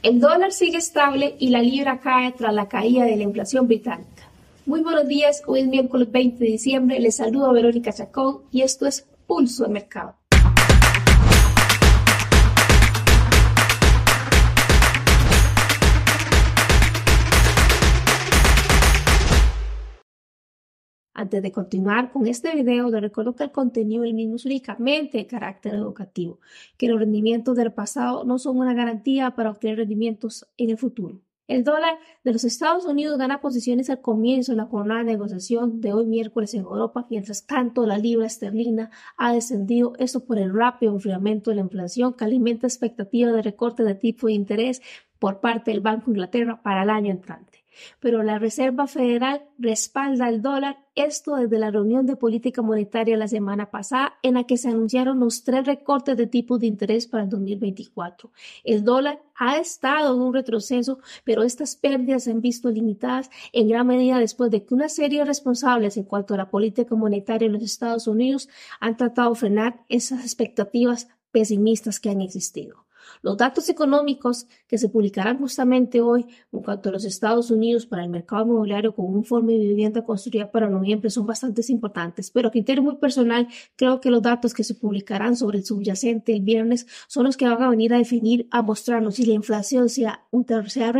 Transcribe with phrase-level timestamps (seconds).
[0.00, 4.28] El dólar sigue estable y la libra cae tras la caída de la inflación británica.
[4.64, 8.62] Muy buenos días, hoy es miércoles 20 de diciembre, les saludo a Verónica Chacón y
[8.62, 10.14] esto es Pulso de Mercado.
[21.18, 25.18] Antes de continuar con este video, les recuerdo que el contenido del mismo es únicamente
[25.18, 26.38] de carácter educativo,
[26.76, 31.20] que los rendimientos del pasado no son una garantía para obtener rendimientos en el futuro.
[31.48, 35.80] El dólar de los Estados Unidos gana posiciones al comienzo de la jornada de negociación
[35.80, 40.54] de hoy miércoles en Europa, mientras tanto la libra esterlina ha descendido, esto por el
[40.54, 44.82] rápido enfriamiento de la inflación que alimenta expectativas de recorte de tipo de interés
[45.18, 47.57] por parte del Banco Inglaterra para el año entrante
[48.00, 53.28] pero la Reserva Federal respalda el dólar, esto desde la reunión de política monetaria la
[53.28, 57.24] semana pasada en la que se anunciaron los tres recortes de tipos de interés para
[57.24, 58.30] el 2024.
[58.64, 63.68] El dólar ha estado en un retroceso, pero estas pérdidas se han visto limitadas en
[63.68, 67.46] gran medida después de que una serie de responsables en cuanto a la política monetaria
[67.46, 68.48] en los Estados Unidos
[68.80, 72.87] han tratado de frenar esas expectativas pesimistas que han existido.
[73.22, 78.02] Los datos económicos que se publicarán justamente hoy en cuanto a los Estados Unidos para
[78.04, 82.48] el mercado inmobiliario con un informe de vivienda construida para noviembre son bastante importantes, pero
[82.48, 86.42] a criterio muy personal creo que los datos que se publicarán sobre el subyacente el
[86.42, 90.06] viernes son los que van a venir a definir, a mostrarnos si la inflación se
[90.06, 90.24] ha,
[90.66, 90.92] se ha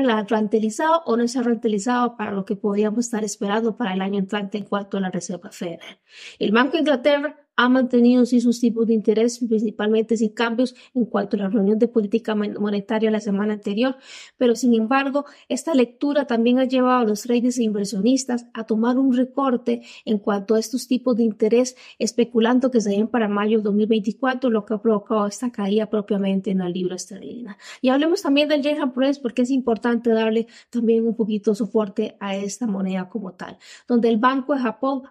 [1.05, 4.59] o no se ha rentabilizado para lo que podríamos estar esperando para el año entrante
[4.59, 5.99] en cuanto a la Reserva Federal.
[6.39, 11.07] El Banco de Inglaterra ha mantenido sí sus tipos de interés, principalmente sin cambios en
[11.07, 13.97] cuanto a la reunión de política monetaria la semana anterior,
[14.37, 18.97] pero sin embargo, esta lectura también ha llevado a los traders e inversionistas a tomar
[18.97, 23.59] un recorte en cuanto a estos tipos de interés, especulando que se den para mayo
[23.59, 27.59] de 2024, lo que ha provocado esta caída propiamente en la libra esterlina.
[27.83, 32.37] Y hablemos también del yen japonés porque es importante darle también un poquito soporte a
[32.37, 35.03] esta moneda como tal, donde el Banco de Japón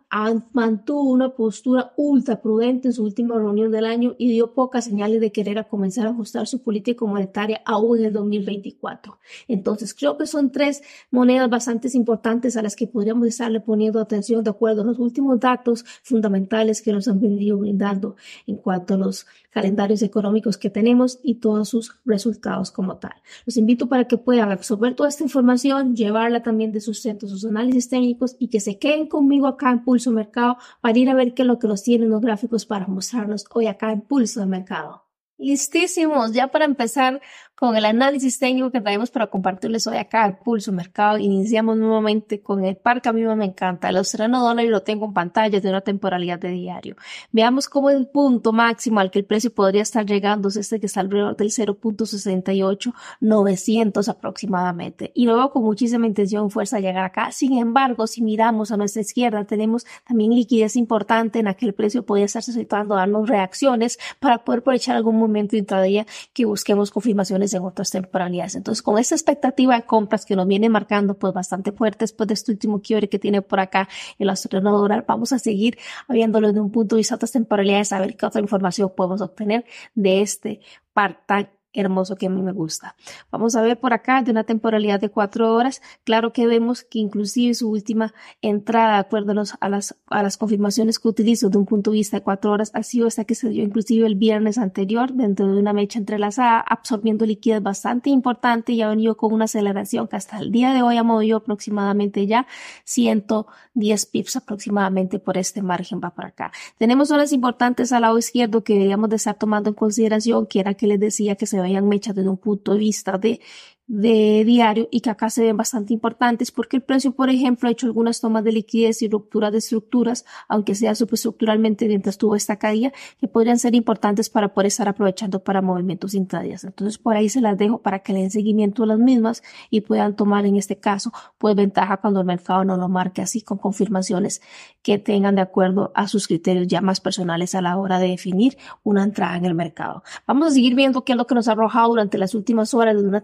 [0.53, 5.21] mantuvo una postura ultra prudente en su última reunión del año y dio pocas señales
[5.21, 9.19] de querer a comenzar a ajustar su política monetaria aún en el 2024.
[9.47, 10.81] Entonces, creo que son tres
[11.11, 15.39] monedas bastante importantes a las que podríamos estarle poniendo atención de acuerdo a los últimos
[15.39, 18.15] datos fundamentales que nos han venido brindando
[18.45, 23.13] en cuanto a los calendarios económicos que tenemos y todos sus resultados como tal.
[23.45, 27.45] Los invito para que puedan absorber toda esta información, llevarla también de sus centros, sus
[27.45, 31.33] análisis técnicos y que se queden conmigo acá en Pulso Mercado para ir a ver
[31.33, 34.45] qué es lo que nos tienen los gráficos para mostrarnos hoy acá en Pulso de
[34.45, 35.05] Mercado.
[35.37, 37.21] Listísimos, ya para empezar
[37.57, 41.17] con el análisis técnico que traemos para compartirles hoy acá al Pulso Mercado.
[41.17, 44.83] Iniciamos nuevamente con el par que a mí me encanta, el australiano dólar y lo
[44.83, 46.95] tengo en pantalla de una temporalidad de diario.
[47.31, 50.85] Veamos cómo el punto máximo al que el precio podría estar llegando es este que
[50.85, 55.11] está alrededor del 0.68900 aproximadamente.
[55.15, 57.31] Y luego con muchísima intención fuerza llegar acá.
[57.31, 62.25] Sin embargo, si miramos a nuestra izquierda, tenemos también liquidez importante en aquel precio podría
[62.25, 67.91] estarse situando, darnos reacciones para poder aprovechar algún momento intradía que busquemos confirmaciones en otras
[67.91, 68.55] temporalidades.
[68.55, 72.33] Entonces, con esta expectativa de compras que nos viene marcando pues bastante fuerte después de
[72.33, 73.87] este último quiebre que tiene por acá
[74.19, 75.77] el australiano dólar, vamos a seguir
[76.09, 79.21] viéndolo de un punto de vista de otras temporalidades, a ver qué otra información podemos
[79.21, 79.65] obtener
[79.95, 80.61] de este
[80.93, 81.49] par tan
[81.81, 82.95] hermoso que a mí me gusta.
[83.31, 85.81] Vamos a ver por acá de una temporalidad de cuatro horas.
[86.03, 91.07] Claro que vemos que inclusive su última entrada, de a, las, a las confirmaciones que
[91.07, 93.63] utilizo de un punto de vista de cuatro horas, ha sido esta que se dio
[93.63, 98.89] inclusive el viernes anterior dentro de una mecha entrelazada, absorbiendo liquidez bastante importante y ha
[98.89, 102.47] venido con una aceleración que hasta el día de hoy ha movido aproximadamente ya
[102.85, 106.51] 110 pips aproximadamente por este margen va para acá.
[106.77, 110.73] Tenemos zonas importantes al lado izquierdo que deberíamos de estar tomando en consideración, que era
[110.73, 113.41] que les decía que se vayan mechas desde un punto de vista de
[113.87, 117.71] de diario y que acá se ven bastante importantes porque el precio, por ejemplo, ha
[117.71, 122.57] hecho algunas tomas de liquidez y ruptura de estructuras, aunque sea superestructuralmente mientras tuvo esta
[122.57, 126.65] caída, que podrían ser importantes para poder estar aprovechando para movimientos intradías.
[126.65, 129.81] Entonces, por ahí se las dejo para que le den seguimiento a las mismas y
[129.81, 133.57] puedan tomar en este caso, pues ventaja cuando el mercado no lo marque así con
[133.57, 134.41] confirmaciones
[134.81, 138.57] que tengan de acuerdo a sus criterios ya más personales a la hora de definir
[138.83, 140.03] una entrada en el mercado.
[140.25, 143.01] Vamos a seguir viendo qué es lo que nos ha arrojado durante las últimas horas
[143.01, 143.21] de una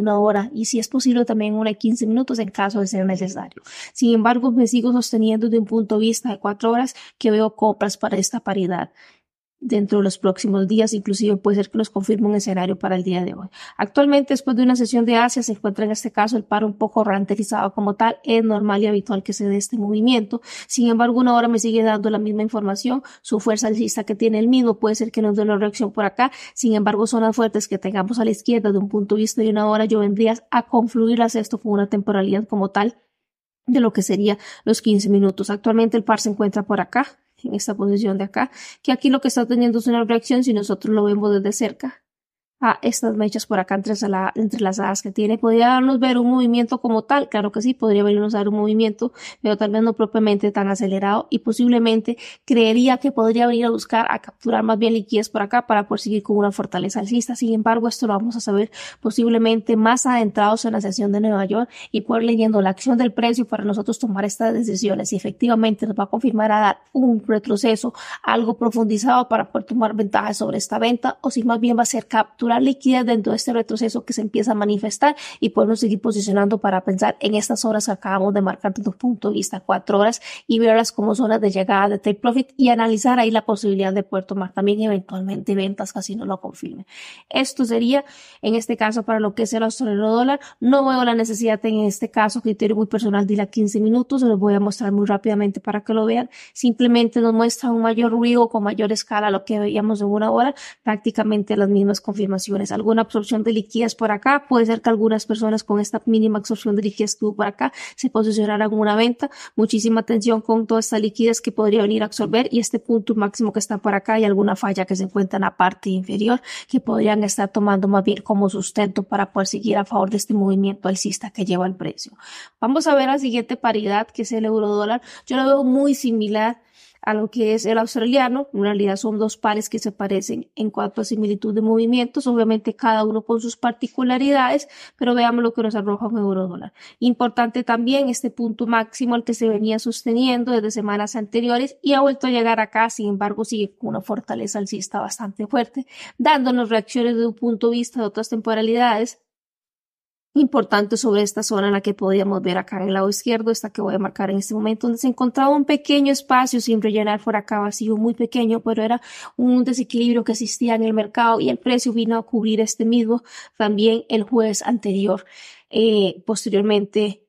[0.00, 3.06] una hora y si es posible también una de 15 minutos en caso de ser
[3.06, 3.62] necesario.
[3.92, 7.54] Sin embargo, me sigo sosteniendo de un punto de vista de cuatro horas que veo
[7.54, 8.90] compras para esta paridad
[9.60, 13.02] dentro de los próximos días, inclusive puede ser que nos confirme un escenario para el
[13.02, 13.48] día de hoy.
[13.76, 16.74] Actualmente, después de una sesión de Asia, se encuentra en este caso el paro un
[16.74, 20.40] poco ranterizado como tal, es normal y habitual que se dé este movimiento.
[20.66, 24.38] Sin embargo, una hora me sigue dando la misma información, su fuerza alcista que tiene
[24.38, 27.68] el mismo, puede ser que nos dé una reacción por acá, sin embargo, zonas fuertes
[27.68, 30.34] que tengamos a la izquierda de un punto de vista de una hora, yo vendría
[30.50, 32.96] a confluirlas esto con una temporalidad como tal
[33.66, 35.50] de lo que sería los 15 minutos.
[35.50, 37.06] Actualmente el par se encuentra por acá,
[37.44, 38.50] en esta posición de acá,
[38.82, 42.02] que aquí lo que está teniendo es una reacción si nosotros lo vemos desde cerca
[42.60, 45.38] a estas mechas por acá entre, la, entrelazadas que tiene.
[45.38, 47.28] ¿Podría darnos ver un movimiento como tal?
[47.28, 49.12] Claro que sí, podría vernos dar un movimiento,
[49.42, 54.06] pero tal vez no propiamente tan acelerado y posiblemente creería que podría venir a buscar
[54.10, 57.36] a capturar más bien liquidez por acá para poder seguir con una fortaleza alcista.
[57.36, 58.70] Sin embargo, esto lo vamos a saber
[59.00, 63.12] posiblemente más adentrados en la sesión de Nueva York y poder leyendo la acción del
[63.12, 65.10] precio para nosotros tomar estas decisiones.
[65.10, 69.94] Si efectivamente nos va a confirmar a dar un retroceso algo profundizado para poder tomar
[69.94, 73.36] ventaja sobre esta venta o si más bien va a ser captura liquidez dentro de
[73.36, 77.64] este retroceso que se empieza a manifestar y podemos seguir posicionando para pensar en estas
[77.64, 81.14] horas que acabamos de marcar desde un punto de vista cuatro horas y verlas como
[81.14, 84.80] zonas de llegada de take profit y analizar ahí la posibilidad de poder tomar también
[84.80, 86.86] eventualmente ventas casi no lo confirme.
[87.28, 88.04] Esto sería
[88.42, 90.40] en este caso para lo que es el australiano dólar.
[90.60, 94.20] No veo la necesidad en este caso, criterio muy personal de ir a 15 minutos,
[94.22, 96.30] se los voy a mostrar muy rápidamente para que lo vean.
[96.52, 100.54] Simplemente nos muestra un mayor ruido con mayor escala lo que veíamos en una hora,
[100.82, 102.37] prácticamente las mismas confirmaciones
[102.70, 104.46] alguna absorción de liquidez por acá.
[104.48, 107.72] Puede ser que algunas personas con esta mínima absorción de liquidez que hubo por acá
[107.96, 109.30] se posicionaran en venta.
[109.56, 113.52] Muchísima atención con toda esta liquidez que podría venir a absorber y este punto máximo
[113.52, 116.80] que está por acá y alguna falla que se encuentra en la parte inferior que
[116.80, 120.88] podrían estar tomando más bien como sustento para poder seguir a favor de este movimiento
[120.88, 122.12] alcista que lleva el precio.
[122.60, 125.02] Vamos a ver la siguiente paridad que es el euro dólar.
[125.26, 126.60] Yo lo veo muy similar
[127.02, 128.48] a lo que es el australiano.
[128.52, 132.74] En realidad son dos pares que se parecen en cuanto a similitud de movimientos, obviamente
[132.74, 136.72] cada uno con sus particularidades, pero veamos lo que nos arroja un euro dólar.
[136.98, 142.00] Importante también este punto máximo al que se venía sosteniendo desde semanas anteriores y ha
[142.00, 145.86] vuelto a llegar acá, sin embargo sigue con una fortaleza alcista bastante fuerte,
[146.18, 149.20] dándonos reacciones de un punto de vista de otras temporalidades
[150.40, 153.70] importante sobre esta zona en la que podíamos ver acá en el lado izquierdo, esta
[153.70, 157.20] que voy a marcar en este momento, donde se encontraba un pequeño espacio sin rellenar
[157.20, 159.00] por acá vacío, muy pequeño, pero era
[159.36, 163.22] un desequilibrio que existía en el mercado y el precio vino a cubrir este mismo
[163.56, 165.24] también el jueves anterior.
[165.70, 167.22] Eh, posteriormente,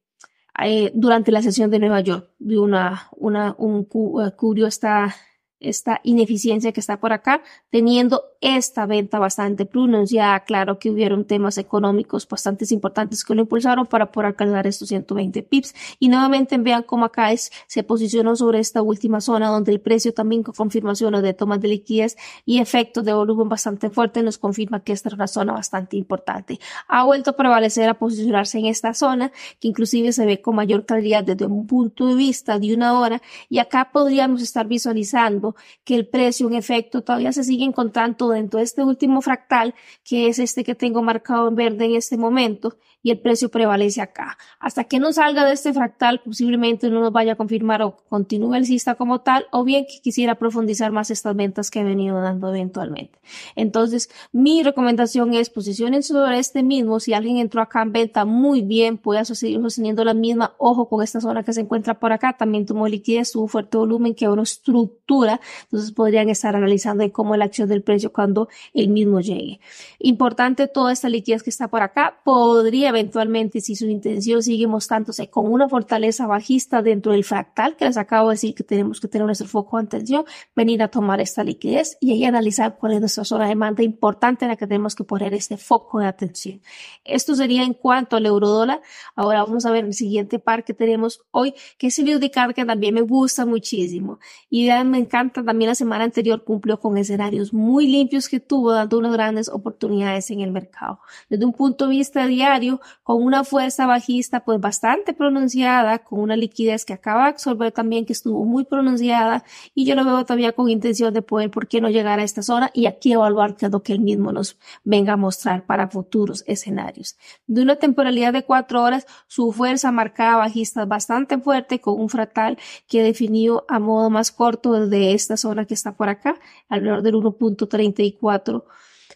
[0.64, 5.16] eh, durante la sesión de Nueva York, vi una, un uh, cubrió esta
[5.60, 10.40] esta ineficiencia que está por acá, teniendo esta venta bastante pronunciada.
[10.42, 15.44] Claro que hubieron temas económicos bastante importantes que lo impulsaron para poder alcanzar estos 120
[15.44, 15.76] pips.
[16.00, 20.14] Y nuevamente vean cómo acá es, se posicionó sobre esta última zona donde el precio
[20.14, 24.84] también con confirmaciones de tomas de liquidez y efectos de volumen bastante fuerte nos confirma
[24.84, 26.60] que esta es una zona bastante importante.
[26.88, 30.86] Ha vuelto a prevalecer a posicionarse en esta zona que inclusive se ve con mayor
[30.86, 35.49] claridad desde un punto de vista de una hora y acá podríamos estar visualizando
[35.84, 40.28] que el precio en efecto todavía se sigue encontrando dentro de este último fractal, que
[40.28, 44.38] es este que tengo marcado en verde en este momento, y el precio prevalece acá.
[44.60, 48.54] Hasta que no salga de este fractal, posiblemente no nos vaya a confirmar o continúe
[48.54, 52.50] alcista como tal, o bien que quisiera profundizar más estas ventas que he venido dando
[52.50, 53.20] eventualmente.
[53.56, 57.00] Entonces, mi recomendación es posicionen sobre este mismo.
[57.00, 60.56] Si alguien entró acá en venta, muy bien, puede seguir sosteniendo la misma.
[60.58, 62.36] Ojo con esta zona que se encuentra por acá.
[62.38, 65.39] También tomó liquidez, tuvo fuerte volumen, que una estructura.
[65.64, 69.60] Entonces, podrían estar analizando cómo la acción del precio cuando el mismo llegue.
[70.00, 75.30] Importante, toda esta liquidez que está por acá podría eventualmente, si su intención sigue mostrándose
[75.30, 79.08] con una fortaleza bajista dentro del fractal, que les acabo de decir que tenemos que
[79.08, 80.26] tener nuestro foco de atención,
[80.56, 84.46] venir a tomar esta liquidez y ahí analizar cuál es nuestra zona de demanda importante
[84.46, 86.62] en la que tenemos que poner este foco de atención.
[87.04, 88.82] Esto sería en cuanto al euro dólar.
[89.16, 92.66] Ahora vamos a ver el siguiente par que tenemos hoy, que es el card que
[92.66, 94.20] también me gusta muchísimo.
[94.50, 98.98] Y me encanta, también la semana anterior cumplió con escenarios muy limpios que tuvo, dando
[98.98, 101.00] unas grandes oportunidades en el mercado.
[101.30, 106.36] Desde un punto de vista diario, con una fuerza bajista pues bastante pronunciada, con una
[106.36, 109.44] liquidez que acaba de absorber también que estuvo muy pronunciada
[109.74, 112.42] y yo lo veo todavía con intención de poder, ¿por qué no llegar a esta
[112.42, 112.72] zona?
[112.74, 116.44] Y aquí evaluar qué es lo que él mismo nos venga a mostrar para futuros
[116.48, 117.18] escenarios.
[117.48, 122.58] De una temporalidad de cuatro horas, su fuerza marcada bajista bastante fuerte con un fractal
[122.88, 127.16] que definido a modo más corto desde esta zona que está por acá, alrededor del
[127.16, 128.64] 1.34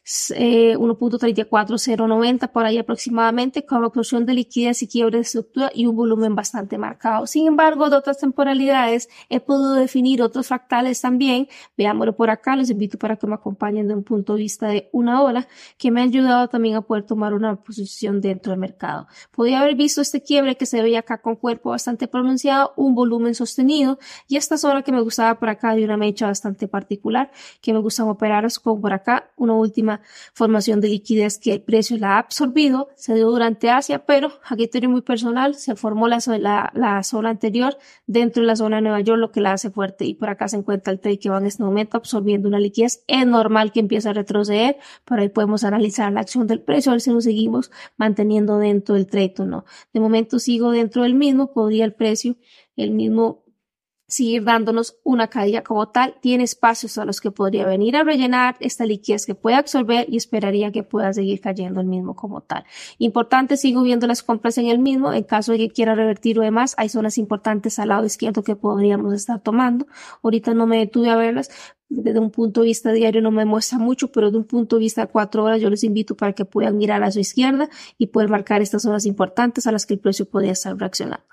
[0.06, 6.36] 1.34090 por ahí aproximadamente, con oclusión de liquidez y quiebre de estructura y un volumen
[6.36, 7.26] bastante marcado.
[7.26, 11.48] Sin embargo, de otras temporalidades he podido definir otros fractales también.
[11.78, 14.90] Veámoslo por acá, les invito para que me acompañen de un punto de vista de
[14.92, 19.08] una hora, que me ha ayudado también a poder tomar una posición dentro del mercado.
[19.32, 23.36] Podría haber visto este quiebre que se veía acá con cuerpo bastante pronunciado, un volumen
[23.36, 27.32] sostenido y esta zona que me gustaba por acá de una mecha bastante particular,
[27.62, 29.93] que me gustan operar como por acá, una última
[30.34, 34.56] formación de liquidez que el precio la ha absorbido, se dio durante Asia, pero a
[34.56, 36.20] criterio muy personal se formó la,
[36.74, 40.06] la, zona anterior dentro de la zona de Nueva York, lo que la hace fuerte
[40.06, 43.04] y por acá se encuentra el trade que va en este momento absorbiendo una liquidez.
[43.08, 46.96] Es normal que empiece a retroceder, pero ahí podemos analizar la acción del precio, a
[46.96, 49.66] ver si nos seguimos manteniendo dentro del trade no.
[49.94, 52.36] De momento sigo dentro del mismo, podría el precio,
[52.76, 53.43] el mismo
[54.08, 58.56] seguir dándonos una caída como tal, tiene espacios a los que podría venir a rellenar
[58.60, 62.66] esta liquidez que puede absorber y esperaría que pueda seguir cayendo el mismo como tal.
[62.98, 66.42] Importante, sigo viendo las compras en el mismo, en caso de que quiera revertir o
[66.42, 69.88] demás, hay zonas importantes al lado izquierdo que podríamos estar tomando.
[70.22, 71.50] Ahorita no me detuve a verlas,
[71.90, 74.82] desde un punto de vista diario no me muestra mucho, pero de un punto de
[74.82, 78.08] vista de cuatro horas yo les invito para que puedan mirar a su izquierda y
[78.08, 81.24] poder marcar estas zonas importantes a las que el precio podría estar reaccionando.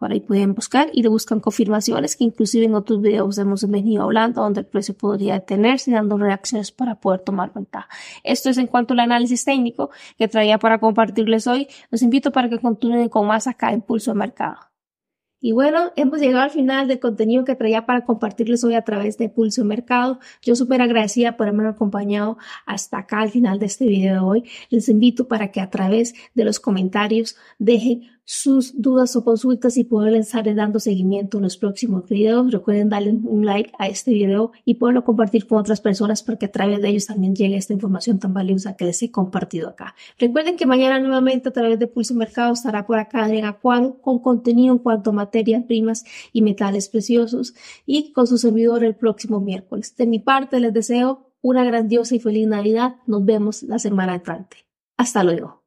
[0.00, 4.04] Por ahí pueden buscar y le buscan confirmaciones que inclusive en otros videos hemos venido
[4.04, 7.86] hablando donde el precio podría detenerse dando reacciones para poder tomar ventaja.
[8.24, 11.68] Esto es en cuanto al análisis técnico que traía para compartirles hoy.
[11.90, 14.56] Los invito para que continúen con más acá en Pulso de Mercado.
[15.42, 19.16] Y bueno, hemos llegado al final del contenido que traía para compartirles hoy a través
[19.16, 20.18] de Pulso Mercado.
[20.42, 24.50] Yo súper agradecida por haberme acompañado hasta acá al final de este video de hoy.
[24.68, 29.82] Les invito para que a través de los comentarios dejen sus dudas o consultas y
[29.82, 32.52] poder estar dando seguimiento en los próximos videos.
[32.52, 36.46] Recuerden darle un like a este video y poderlo compartir con otras personas para que
[36.46, 39.96] a través de ellos también llegue esta información tan valiosa que les he compartido acá.
[40.16, 44.20] Recuerden que mañana nuevamente a través de Pulso Mercado estará por acá Adrián Acuado con
[44.20, 49.40] contenido en cuanto a materias primas y metales preciosos y con su servidor el próximo
[49.40, 49.96] miércoles.
[49.96, 52.94] De mi parte les deseo una grandiosa y feliz Navidad.
[53.08, 54.58] Nos vemos la semana entrante.
[54.96, 55.59] Hasta luego.